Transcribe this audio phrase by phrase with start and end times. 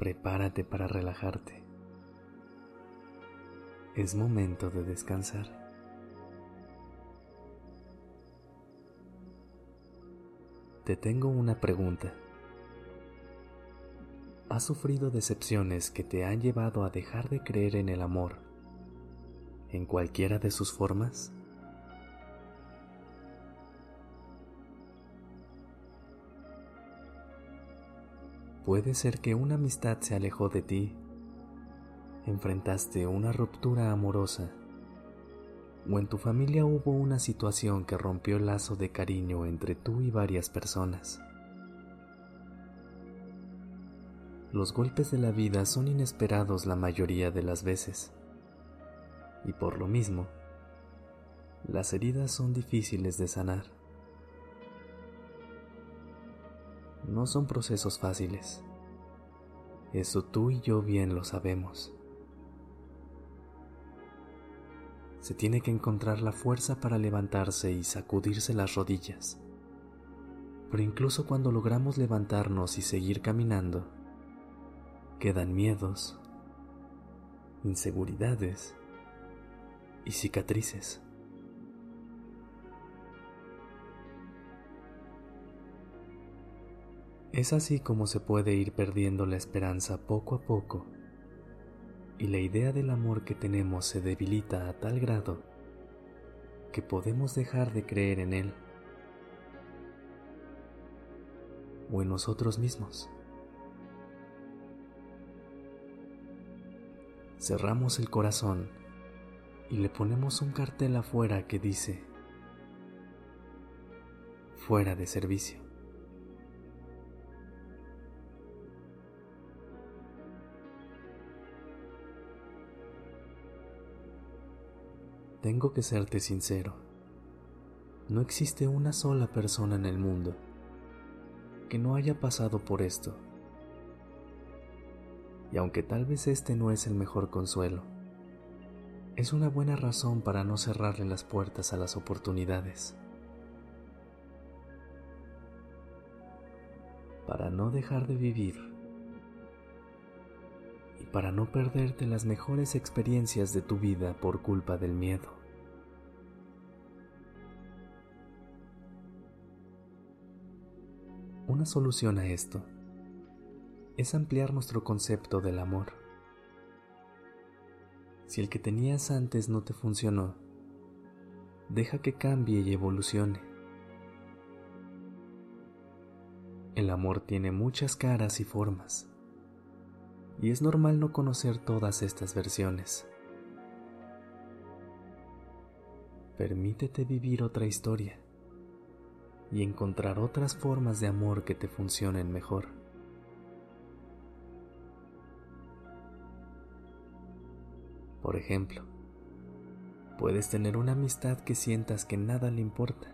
[0.00, 1.62] Prepárate para relajarte.
[3.94, 5.44] Es momento de descansar.
[10.84, 12.14] Te tengo una pregunta.
[14.48, 18.38] ¿Has sufrido decepciones que te han llevado a dejar de creer en el amor
[19.68, 21.30] en cualquiera de sus formas?
[28.64, 30.94] Puede ser que una amistad se alejó de ti,
[32.26, 34.50] enfrentaste una ruptura amorosa
[35.88, 40.02] o en tu familia hubo una situación que rompió el lazo de cariño entre tú
[40.02, 41.20] y varias personas.
[44.52, 48.12] Los golpes de la vida son inesperados la mayoría de las veces
[49.44, 50.26] y por lo mismo,
[51.66, 53.79] las heridas son difíciles de sanar.
[57.10, 58.62] No son procesos fáciles.
[59.92, 61.92] Eso tú y yo bien lo sabemos.
[65.18, 69.40] Se tiene que encontrar la fuerza para levantarse y sacudirse las rodillas.
[70.70, 73.88] Pero incluso cuando logramos levantarnos y seguir caminando,
[75.18, 76.18] quedan miedos,
[77.64, 78.76] inseguridades
[80.04, 81.02] y cicatrices.
[87.32, 90.86] Es así como se puede ir perdiendo la esperanza poco a poco
[92.18, 95.40] y la idea del amor que tenemos se debilita a tal grado
[96.72, 98.52] que podemos dejar de creer en él
[101.92, 103.08] o en nosotros mismos.
[107.38, 108.68] Cerramos el corazón
[109.70, 112.02] y le ponemos un cartel afuera que dice,
[114.56, 115.69] fuera de servicio.
[125.42, 126.74] Tengo que serte sincero.
[128.10, 130.36] No existe una sola persona en el mundo
[131.70, 133.16] que no haya pasado por esto.
[135.50, 137.84] Y aunque tal vez este no es el mejor consuelo,
[139.16, 142.94] es una buena razón para no cerrarle las puertas a las oportunidades.
[147.26, 148.74] Para no dejar de vivir
[151.12, 155.28] para no perderte las mejores experiencias de tu vida por culpa del miedo.
[161.48, 162.62] Una solución a esto
[163.96, 165.94] es ampliar nuestro concepto del amor.
[168.26, 170.36] Si el que tenías antes no te funcionó,
[171.68, 173.40] deja que cambie y evolucione.
[176.76, 179.09] El amor tiene muchas caras y formas
[180.42, 183.06] y es normal no conocer todas estas versiones.
[186.38, 188.18] Permítete vivir otra historia
[189.52, 192.68] y encontrar otras formas de amor que te funcionen mejor.
[198.22, 198.84] Por ejemplo,
[200.18, 203.08] puedes tener una amistad que sientas que nada le importa,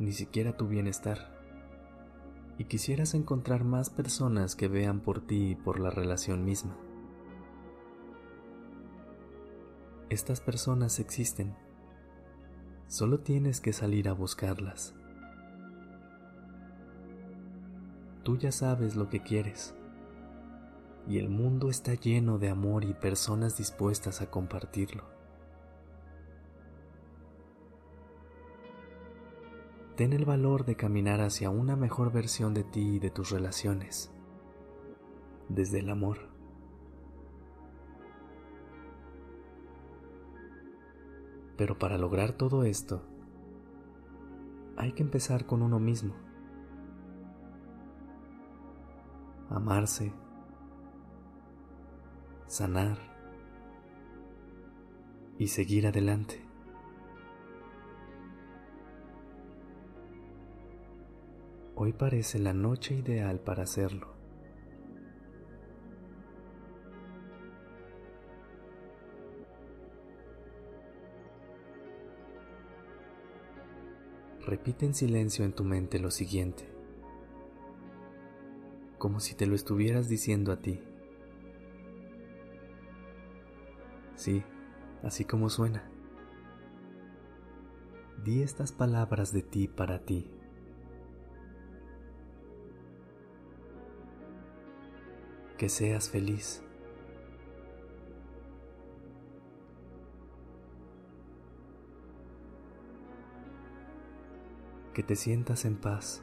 [0.00, 1.33] ni siquiera tu bienestar
[2.58, 6.76] y quisieras encontrar más personas que vean por ti y por la relación misma.
[10.10, 11.56] Estas personas existen.
[12.86, 14.94] Solo tienes que salir a buscarlas.
[18.22, 19.74] Tú ya sabes lo que quieres.
[21.08, 25.13] Y el mundo está lleno de amor y personas dispuestas a compartirlo.
[29.96, 34.12] Ten el valor de caminar hacia una mejor versión de ti y de tus relaciones,
[35.48, 36.28] desde el amor.
[41.56, 43.02] Pero para lograr todo esto,
[44.76, 46.14] hay que empezar con uno mismo.
[49.48, 50.12] Amarse,
[52.48, 52.98] sanar
[55.38, 56.53] y seguir adelante.
[61.84, 64.08] Hoy parece la noche ideal para hacerlo.
[74.46, 76.66] Repite en silencio en tu mente lo siguiente,
[78.96, 80.80] como si te lo estuvieras diciendo a ti.
[84.16, 84.42] Sí,
[85.02, 85.86] así como suena.
[88.24, 90.33] Di estas palabras de ti para ti.
[95.58, 96.62] Que seas feliz.
[104.92, 106.22] Que te sientas en paz.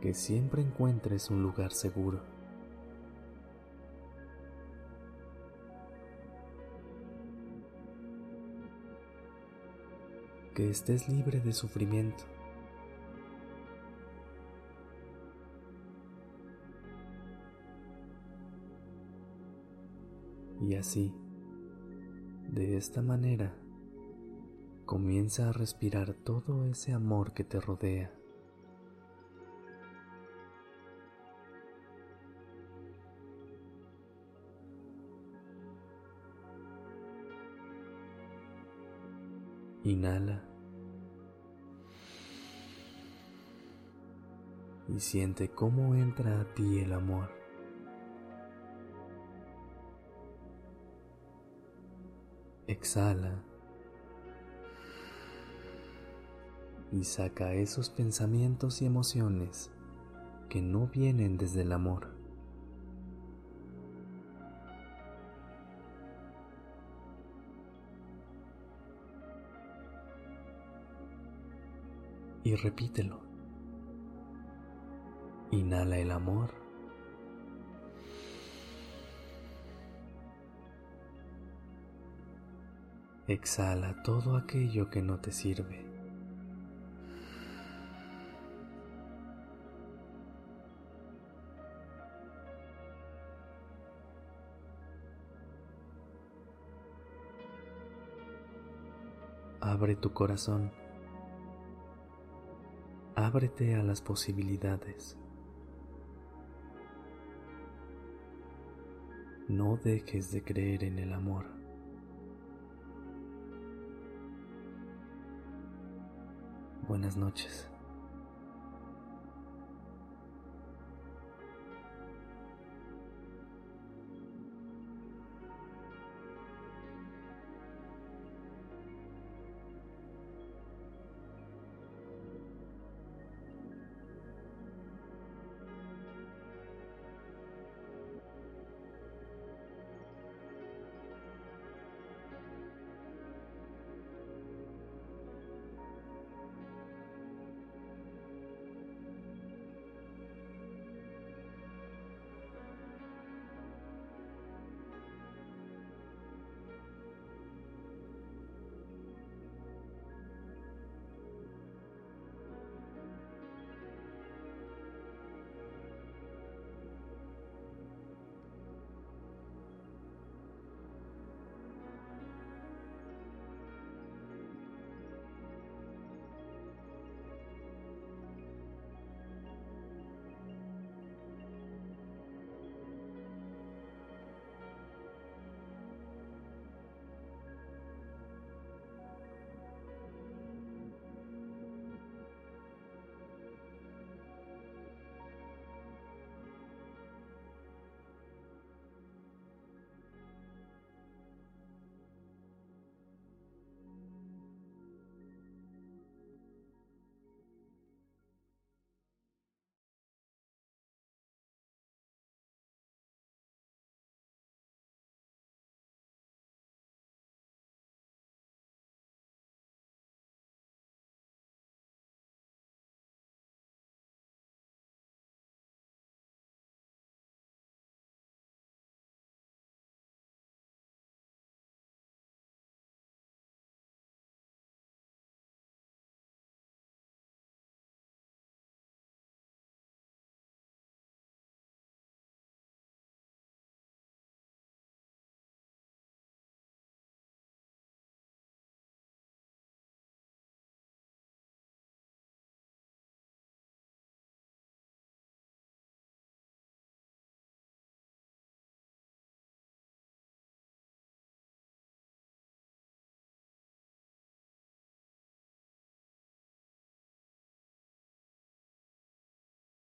[0.00, 2.39] Que siempre encuentres un lugar seguro.
[10.60, 12.24] Que estés libre de sufrimiento.
[20.60, 21.14] Y así,
[22.50, 23.54] de esta manera,
[24.84, 28.12] comienza a respirar todo ese amor que te rodea.
[39.84, 40.49] Inhala.
[44.94, 47.30] Y siente cómo entra a ti el amor.
[52.66, 53.42] Exhala.
[56.92, 59.70] Y saca esos pensamientos y emociones
[60.48, 62.20] que no vienen desde el amor.
[72.44, 73.29] y repítelo.
[75.52, 76.50] Inhala el amor.
[83.26, 85.84] Exhala todo aquello que no te sirve.
[99.60, 100.72] Abre tu corazón
[103.30, 105.16] ábrete a las posibilidades.
[109.50, 111.44] No dejes de creer en el amor.
[116.86, 117.68] Buenas noches.